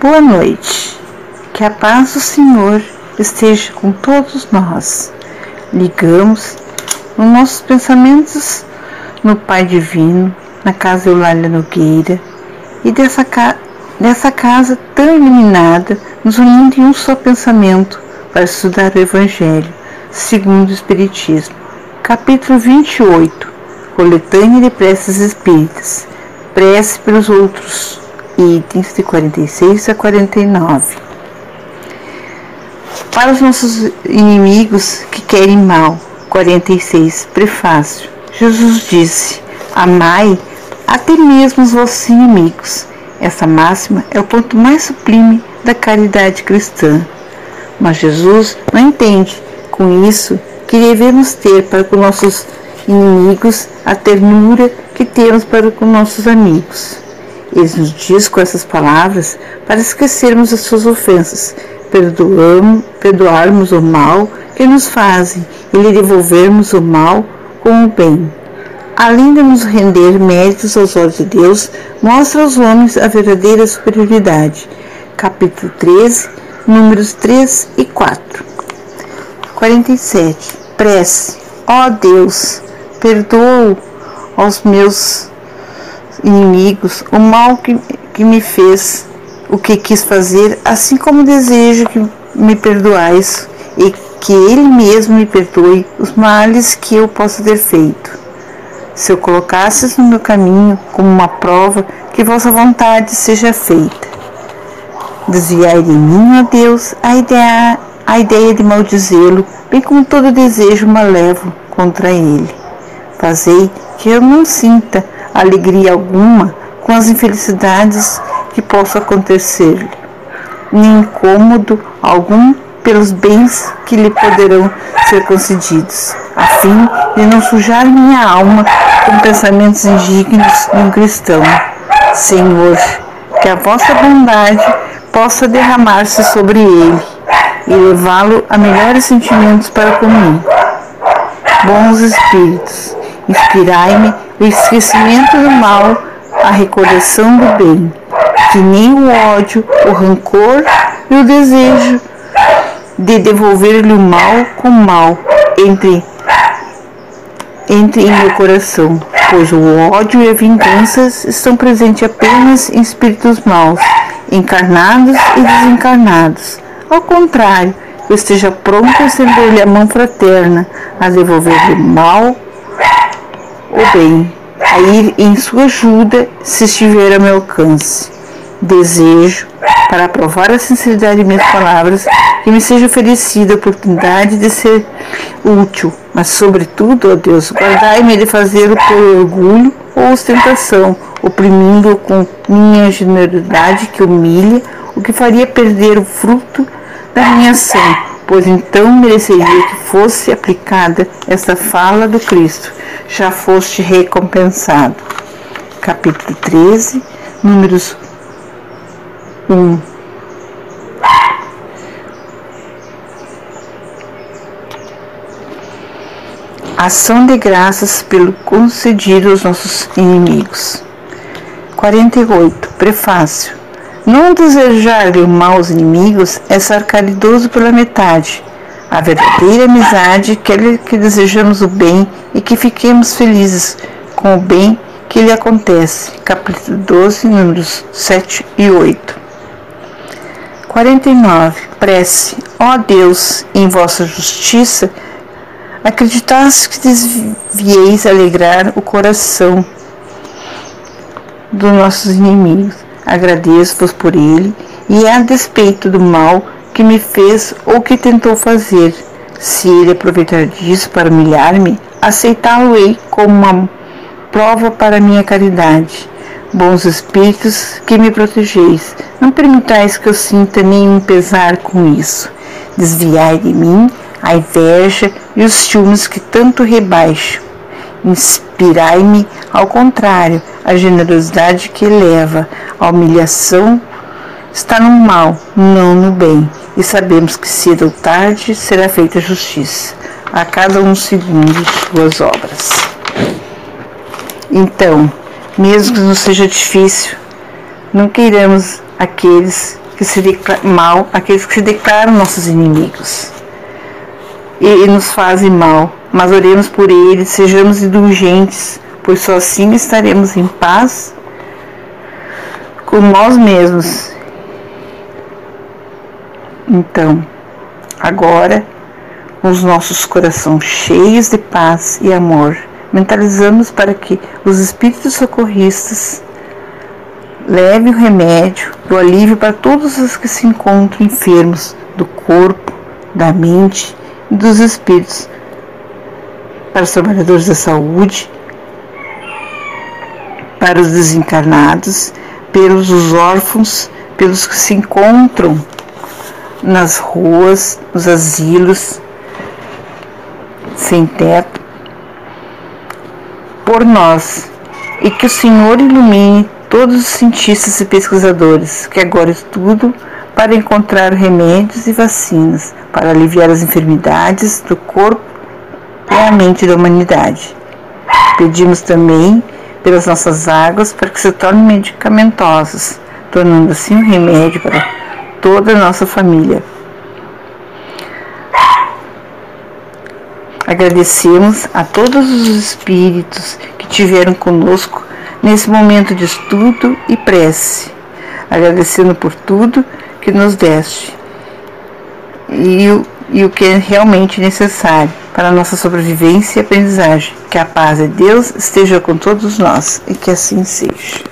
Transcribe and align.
Boa 0.00 0.18
noite. 0.18 0.98
Que 1.52 1.62
a 1.62 1.68
paz 1.68 2.14
do 2.14 2.20
Senhor 2.20 2.80
esteja 3.18 3.70
com 3.74 3.92
todos 3.92 4.48
nós. 4.50 5.12
Ligamos 5.74 6.56
os 7.18 7.26
nossos 7.26 7.60
pensamentos 7.60 8.64
no 9.22 9.36
Pai 9.36 9.66
Divino, 9.66 10.34
na 10.64 10.72
casa 10.72 11.10
Eulália 11.10 11.50
Nogueira 11.50 12.18
e 12.82 12.90
dessa, 12.90 13.26
ca 13.26 13.56
dessa 14.00 14.32
casa 14.32 14.78
tão 14.94 15.16
iluminada, 15.16 15.98
nos 16.24 16.38
unindo 16.38 16.80
em 16.80 16.84
um 16.84 16.94
só 16.94 17.14
pensamento 17.14 18.00
para 18.32 18.44
estudar 18.44 18.96
o 18.96 18.98
Evangelho, 18.98 19.70
segundo 20.10 20.70
o 20.70 20.72
Espiritismo. 20.72 21.54
Capítulo 22.02 22.58
28 22.58 23.52
Coletânea 23.94 24.62
de 24.62 24.70
Preces 24.70 25.18
Espíritas 25.18 26.08
Prece 26.54 26.98
pelos 27.00 27.28
outros 27.28 28.00
itens 28.40 28.94
de 28.94 29.02
46 29.02 29.88
a 29.88 29.94
49 29.94 30.96
Para 33.12 33.32
os 33.32 33.40
nossos 33.40 33.90
inimigos 34.04 35.04
que 35.10 35.20
querem 35.20 35.56
mal 35.56 35.98
46 36.28 37.28
Prefácio 37.32 38.08
Jesus 38.32 38.88
disse 38.88 39.40
Amai 39.74 40.38
até 40.86 41.14
mesmo 41.16 41.62
os 41.62 41.72
vossos 41.72 42.08
inimigos 42.08 42.90
essa 43.20 43.46
máxima 43.46 44.02
é 44.10 44.18
o 44.18 44.24
ponto 44.24 44.56
mais 44.56 44.84
sublime 44.84 45.44
da 45.62 45.74
caridade 45.74 46.42
cristã. 46.42 47.06
Mas 47.78 47.98
Jesus 47.98 48.56
não 48.72 48.80
entende 48.88 49.40
com 49.70 50.08
isso 50.08 50.40
que 50.66 50.78
devemos 50.78 51.34
ter 51.34 51.64
para 51.64 51.84
com 51.84 51.96
nossos 51.96 52.46
inimigos 52.88 53.68
a 53.84 53.94
ternura 53.94 54.70
que 54.94 55.04
temos 55.04 55.44
para 55.44 55.70
com 55.70 55.84
nossos 55.84 56.26
amigos. 56.26 56.96
Ele 57.54 57.68
nos 57.76 57.92
diz 57.92 58.28
com 58.28 58.40
essas 58.40 58.64
palavras 58.64 59.38
para 59.66 59.80
esquecermos 59.80 60.52
as 60.52 60.60
suas 60.60 60.86
ofensas, 60.86 61.54
perdoamos, 61.90 62.84
perdoarmos 63.00 63.72
o 63.72 63.82
mal 63.82 64.30
que 64.54 64.66
nos 64.66 64.86
fazem 64.86 65.44
e 65.72 65.76
lhe 65.78 65.92
devolvermos 65.92 66.72
o 66.72 66.80
mal 66.80 67.24
com 67.60 67.84
o 67.84 67.88
bem. 67.88 68.30
Além 68.96 69.32
de 69.32 69.42
nos 69.42 69.64
render 69.64 70.20
méritos 70.20 70.76
aos 70.76 70.94
olhos 70.94 71.16
de 71.16 71.24
Deus, 71.24 71.70
mostra 72.02 72.42
aos 72.42 72.58
homens 72.58 72.98
a 72.98 73.08
verdadeira 73.08 73.66
superioridade. 73.66 74.68
Capítulo 75.16 75.72
13, 75.78 76.28
números 76.66 77.14
3 77.14 77.68
e 77.78 77.84
4. 77.86 78.44
47. 79.54 80.58
Prece. 80.76 81.38
Ó 81.66 81.88
Deus, 81.88 82.62
perdoa 83.00 83.76
aos 84.36 84.62
meus 84.64 85.29
inimigos 86.22 87.04
o 87.12 87.18
mal 87.18 87.56
que, 87.56 87.78
que 88.14 88.24
me 88.24 88.40
fez, 88.40 89.06
o 89.48 89.58
que 89.58 89.76
quis 89.76 90.02
fazer, 90.02 90.58
assim 90.64 90.96
como 90.96 91.24
desejo 91.24 91.86
que 91.86 92.04
me 92.34 92.56
perdoais 92.56 93.48
e 93.76 93.92
que 94.20 94.32
Ele 94.32 94.62
mesmo 94.62 95.16
me 95.16 95.26
perdoe 95.26 95.86
os 95.98 96.12
males 96.12 96.74
que 96.74 96.94
eu 96.94 97.08
possa 97.08 97.42
ter 97.42 97.56
feito. 97.56 98.18
Se 98.94 99.12
eu 99.12 99.16
colocasses 99.16 99.96
no 99.96 100.04
meu 100.04 100.20
caminho 100.20 100.78
como 100.92 101.08
uma 101.08 101.26
prova, 101.26 101.86
que 102.12 102.22
vossa 102.22 102.50
vontade 102.50 103.12
seja 103.12 103.52
feita. 103.52 104.08
Desviai 105.26 105.82
de 105.82 105.92
mim, 105.92 106.40
ó 106.40 106.42
Deus, 106.50 106.94
a 107.02 107.16
ideia, 107.16 107.78
a 108.06 108.18
ideia 108.18 108.52
de 108.52 108.62
maldizê-lo, 108.62 109.46
bem 109.70 109.80
como 109.80 110.04
todo 110.04 110.32
desejo 110.32 110.86
malévolo 110.86 111.52
contra 111.70 112.10
ele. 112.10 112.48
Fazei 113.18 113.70
que 113.98 114.08
eu 114.08 114.20
não 114.20 114.44
sinta 114.44 115.04
alegria 115.34 115.92
alguma 115.92 116.54
com 116.82 116.92
as 116.92 117.08
infelicidades 117.08 118.20
que 118.52 118.62
possam 118.62 119.02
acontecer-lhe, 119.02 119.88
nem 120.72 121.00
incômodo 121.00 121.80
algum 122.02 122.54
pelos 122.82 123.12
bens 123.12 123.72
que 123.86 123.96
lhe 123.96 124.10
poderão 124.10 124.70
ser 125.06 125.24
concedidos, 125.26 126.14
a 126.36 126.46
fim 126.46 126.88
de 127.16 127.26
não 127.26 127.42
sujar 127.42 127.84
minha 127.84 128.26
alma 128.26 128.64
com 129.04 129.18
pensamentos 129.18 129.84
indignos 129.84 130.68
de 130.72 130.78
um 130.78 130.90
cristão. 130.90 131.42
Senhor, 132.14 132.76
que 133.40 133.48
a 133.48 133.54
vossa 133.54 133.94
bondade 133.94 134.64
possa 135.12 135.46
derramar-se 135.46 136.22
sobre 136.24 136.60
ele 136.60 137.00
e 137.66 137.74
levá-lo 137.74 138.44
a 138.48 138.58
melhores 138.58 139.04
sentimentos 139.04 139.68
para 139.70 139.92
comigo. 139.92 140.44
Bons 141.64 142.00
espíritos, 142.00 142.89
Inspirai-me 143.28 144.14
o 144.40 144.44
esquecimento 144.46 145.36
do 145.36 145.50
mal, 145.50 146.02
a 146.42 146.50
recordação 146.50 147.36
do 147.36 147.46
bem, 147.56 147.92
que 148.50 148.58
nem 148.58 148.92
o 148.94 149.10
ódio, 149.36 149.64
o 149.86 149.92
rancor 149.92 150.64
e 151.10 151.16
o 151.16 151.24
desejo 151.24 152.00
de 152.98 153.18
devolver-lhe 153.18 153.92
o 153.92 153.98
mal 153.98 154.44
com 154.56 154.70
mal 154.70 155.18
entre, 155.58 156.04
entre 157.68 158.02
em 158.02 158.10
meu 158.10 158.30
coração, 158.32 159.00
pois 159.30 159.52
o 159.52 159.60
ódio 159.92 160.22
e 160.22 160.28
a 160.28 160.34
vingança 160.34 161.06
estão 161.28 161.56
presentes 161.56 162.02
apenas 162.02 162.70
em 162.70 162.80
espíritos 162.80 163.40
maus, 163.44 163.80
encarnados 164.30 165.16
e 165.36 165.40
desencarnados. 165.40 166.58
Ao 166.88 167.00
contrário, 167.00 167.74
eu 168.08 168.16
esteja 168.16 168.50
pronto 168.50 169.02
a 169.02 169.06
estender-lhe 169.06 169.62
a 169.62 169.66
mão 169.66 169.86
fraterna, 169.86 170.66
a 170.98 171.08
devolver-lhe 171.08 171.74
o 171.74 171.78
mal 171.78 172.36
o 173.70 173.96
bem, 173.96 174.32
a 174.60 174.78
ir 174.80 175.14
em 175.18 175.36
sua 175.36 175.64
ajuda 175.64 176.28
se 176.42 176.64
estiver 176.64 177.14
a 177.14 177.18
meu 177.18 177.36
alcance. 177.36 178.10
Desejo, 178.60 179.46
para 179.88 180.08
provar 180.08 180.50
a 180.50 180.58
sinceridade 180.58 181.16
de 181.16 181.24
minhas 181.24 181.44
palavras, 181.50 182.06
que 182.44 182.50
me 182.50 182.60
seja 182.60 182.86
oferecida 182.86 183.54
a 183.54 183.56
oportunidade 183.56 184.36
de 184.36 184.50
ser 184.50 184.84
útil, 185.44 185.92
mas, 186.12 186.28
sobretudo, 186.28 187.12
ó 187.12 187.16
Deus, 187.16 187.50
guardai-me 187.52 188.16
de 188.16 188.26
fazê-lo 188.26 188.76
por 188.76 189.18
orgulho 189.18 189.72
ou 189.96 190.12
ostentação, 190.12 190.96
oprimindo-o 191.22 191.96
com 191.96 192.26
minha 192.48 192.90
generosidade 192.90 193.86
que 193.86 194.02
humilha, 194.02 194.62
o 194.94 195.00
que 195.00 195.12
faria 195.12 195.46
perder 195.46 195.98
o 195.98 196.04
fruto 196.04 196.66
da 197.14 197.22
minha 197.30 197.52
ação, 197.52 197.96
pois 198.30 198.46
então 198.46 198.92
mereceria 198.92 199.44
que 199.44 199.76
fosse 199.86 200.30
aplicada 200.30 201.08
esta 201.26 201.56
fala 201.56 202.06
do 202.06 202.20
Cristo 202.20 202.72
já 203.08 203.32
foste 203.32 203.82
recompensado. 203.82 204.94
Capítulo 205.80 206.36
13, 206.36 207.02
números 207.42 207.96
1. 209.48 209.78
Ação 216.76 217.26
de 217.26 217.36
graças 217.36 218.00
pelo 218.00 218.32
concedido 218.44 219.30
aos 219.30 219.42
nossos 219.42 219.90
inimigos. 219.96 220.84
48. 221.74 222.68
Prefácio. 222.78 223.59
Não 224.06 224.34
desejar 224.34 225.16
o 225.16 225.28
mal 225.28 225.52
aos 225.52 225.70
inimigos 225.70 226.40
é 226.48 226.58
ser 226.58 226.84
caridoso 226.84 227.48
pela 227.48 227.70
metade 227.70 228.42
a 228.90 229.00
verdadeira 229.00 229.66
amizade 229.66 230.34
quer 230.34 230.78
que 230.78 230.98
desejamos 230.98 231.62
o 231.62 231.68
bem 231.68 232.08
e 232.34 232.40
que 232.40 232.56
fiquemos 232.56 233.14
felizes 233.14 233.78
com 234.16 234.34
o 234.34 234.40
bem 234.40 234.76
que 235.08 235.22
lhe 235.22 235.30
acontece. 235.30 236.10
Capítulo 236.24 236.76
12, 236.78 237.28
números 237.28 237.84
7 237.92 238.44
e 238.58 238.68
8. 238.68 239.20
49. 240.66 241.60
Prece. 241.78 242.36
Ó 242.58 242.78
Deus, 242.78 243.46
em 243.54 243.68
vossa 243.68 244.04
justiça, 244.06 244.90
acreditaste 245.84 246.68
que 246.68 246.80
desvieis 246.80 248.06
alegrar 248.06 248.72
o 248.74 248.82
coração 248.82 249.64
dos 251.52 251.72
nossos 251.72 252.16
inimigos. 252.16 252.74
Agradeço-vos 253.04 253.92
por 253.92 254.14
ele 254.14 254.54
e 254.88 255.06
a 255.06 255.20
despeito 255.20 255.88
do 255.88 256.00
mal 256.00 256.44
que 256.74 256.82
me 256.82 256.98
fez 256.98 257.54
ou 257.66 257.80
que 257.80 257.96
tentou 257.96 258.36
fazer. 258.36 258.94
Se 259.38 259.68
ele 259.68 259.92
aproveitar 259.92 260.46
disso 260.46 260.90
para 260.90 261.08
humilhar-me, 261.08 261.78
aceitá-lo-ei 262.00 262.98
como 263.10 263.34
uma 263.34 263.68
prova 264.30 264.70
para 264.70 265.00
minha 265.00 265.24
caridade. 265.24 266.08
Bons 266.52 266.84
espíritos 266.84 267.80
que 267.86 267.96
me 267.96 268.10
protegeis, 268.10 268.94
não 269.20 269.30
permitais 269.30 269.96
que 269.96 270.08
eu 270.08 270.14
sinta 270.14 270.62
nenhum 270.62 271.00
pesar 271.00 271.58
com 271.58 271.94
isso. 271.94 272.30
Desviai 272.76 273.38
de 273.38 273.52
mim 273.52 273.88
a 274.22 274.34
inveja 274.34 275.12
e 275.36 275.44
os 275.44 275.52
ciúmes 275.52 276.06
que 276.06 276.20
tanto 276.20 276.62
rebaixo. 276.62 277.49
Inspirai-me, 278.04 279.26
ao 279.52 279.66
contrário, 279.66 280.40
a 280.64 280.74
generosidade 280.76 281.68
que 281.68 281.84
eleva, 281.84 282.48
a 282.78 282.88
humilhação 282.88 283.80
está 284.52 284.80
no 284.80 284.90
mal, 284.90 285.36
não 285.56 285.94
no 285.94 286.12
bem. 286.12 286.48
E 286.76 286.82
sabemos 286.82 287.36
que 287.36 287.48
cedo 287.48 287.86
ou 287.86 287.90
tarde 287.90 288.54
será 288.54 288.88
feita 288.88 289.20
justiça 289.20 289.94
a 290.32 290.44
cada 290.44 290.80
um 290.80 290.94
segundo 290.94 291.64
suas 291.90 292.20
obras. 292.20 292.70
Então, 294.50 295.10
mesmo 295.58 295.94
que 295.94 296.00
não 296.00 296.14
seja 296.14 296.46
difícil, 296.46 297.16
não 297.92 298.08
queiramos 298.08 298.80
aqueles 298.98 299.78
que 299.96 300.04
se 300.04 300.22
mal 300.62 301.08
aqueles 301.12 301.44
que 301.44 301.54
se 301.54 301.62
declaram 301.62 302.12
nossos 302.12 302.46
inimigos 302.46 303.39
e, 304.60 304.66
e 304.66 304.86
nos 304.86 305.12
fazem 305.12 305.50
mal, 305.50 305.92
mas 306.12 306.30
oremos 306.30 306.68
por 306.68 306.90
eles, 306.90 307.28
sejamos 307.28 307.82
indulgentes, 307.82 308.80
pois 309.02 309.20
só 309.20 309.36
assim 309.36 309.72
estaremos 309.72 310.36
em 310.36 310.46
paz 310.46 311.14
com 312.84 313.00
nós 313.00 313.36
mesmos. 313.36 314.12
Então, 316.68 317.24
agora, 317.98 318.64
com 319.40 319.48
os 319.48 319.64
nossos 319.64 320.04
corações 320.04 320.64
cheios 320.64 321.30
de 321.30 321.38
paz 321.38 321.98
e 322.02 322.12
amor, 322.12 322.56
mentalizamos 322.92 323.70
para 323.70 323.94
que 323.94 324.20
os 324.44 324.58
espíritos 324.58 325.14
socorristas 325.14 326.22
levem 327.48 327.92
o 327.92 327.96
remédio 327.96 328.80
o 328.90 328.96
alívio 328.96 329.36
para 329.36 329.52
todos 329.52 329.98
os 329.98 330.16
que 330.16 330.26
se 330.26 330.46
encontram 330.46 331.06
enfermos 331.06 331.76
do 331.96 332.04
corpo, 332.04 332.72
da 333.14 333.32
mente 333.32 333.96
dos 334.30 334.60
espíritos, 334.60 335.28
para 336.72 336.84
os 336.84 336.90
trabalhadores 336.92 337.46
da 337.46 337.54
saúde, 337.54 338.30
para 340.58 340.80
os 340.80 340.88
desencarnados, 340.88 342.12
pelos 342.52 342.90
os 342.90 343.12
órfãos, 343.12 343.90
pelos 344.16 344.46
que 344.46 344.54
se 344.54 344.74
encontram 344.74 345.58
nas 346.62 346.98
ruas, 346.98 347.80
nos 347.92 348.06
asilos, 348.06 349.00
sem 350.76 351.06
teto, 351.06 351.60
por 353.64 353.84
nós, 353.84 354.50
e 355.00 355.10
que 355.10 355.26
o 355.26 355.30
Senhor 355.30 355.80
ilumine 355.80 356.48
todos 356.68 356.96
os 356.96 357.06
cientistas 357.06 357.80
e 357.80 357.84
pesquisadores 357.84 358.86
que 358.86 359.00
agora 359.00 359.30
estudam 359.30 359.92
para 360.36 360.54
encontrar 360.54 361.12
remédios 361.12 361.86
e 361.86 361.92
vacinas 361.92 362.74
para 362.92 363.10
aliviar 363.10 363.50
as 363.50 363.62
enfermidades 363.62 364.62
do 364.66 364.76
corpo 364.76 365.22
e 366.10 366.14
a 366.14 366.32
mente 366.32 366.66
da 366.66 366.74
humanidade. 366.74 367.54
Pedimos 368.36 368.80
também 368.80 369.42
pelas 369.82 370.06
nossas 370.06 370.48
águas 370.48 370.92
para 370.92 371.08
que 371.08 371.20
se 371.20 371.32
tornem 371.32 371.62
medicamentosas, 371.62 373.00
tornando 373.30 373.72
assim 373.72 373.94
um 373.94 374.04
remédio 374.04 374.60
para 374.60 374.86
toda 375.40 375.72
a 375.72 375.78
nossa 375.78 376.06
família. 376.06 376.62
Agradecemos 380.66 381.66
a 381.74 381.82
todos 381.84 382.30
os 382.30 382.48
espíritos 382.48 383.58
que 383.76 383.88
tiveram 383.88 384.34
conosco 384.34 385.04
nesse 385.42 385.68
momento 385.68 386.14
de 386.14 386.24
estudo 386.24 386.96
e 387.08 387.16
prece, 387.16 387.90
agradecendo 388.50 389.14
por 389.14 389.34
tudo 389.34 389.84
que 390.20 390.30
nos 390.30 390.54
deste 390.54 391.19
e 392.52 392.90
o, 392.90 393.06
e 393.30 393.44
o 393.44 393.50
que 393.50 393.64
é 393.64 393.76
realmente 393.76 394.40
necessário 394.40 395.12
para 395.34 395.48
a 395.48 395.52
nossa 395.52 395.76
sobrevivência 395.76 396.60
e 396.60 396.62
aprendizagem. 396.62 397.34
Que 397.50 397.58
a 397.58 397.64
paz 397.64 397.98
de 397.98 398.08
Deus 398.08 398.54
esteja 398.56 399.00
com 399.00 399.16
todos 399.16 399.58
nós 399.58 400.02
e 400.06 400.14
que 400.14 400.30
assim 400.30 400.64
seja. 400.64 401.29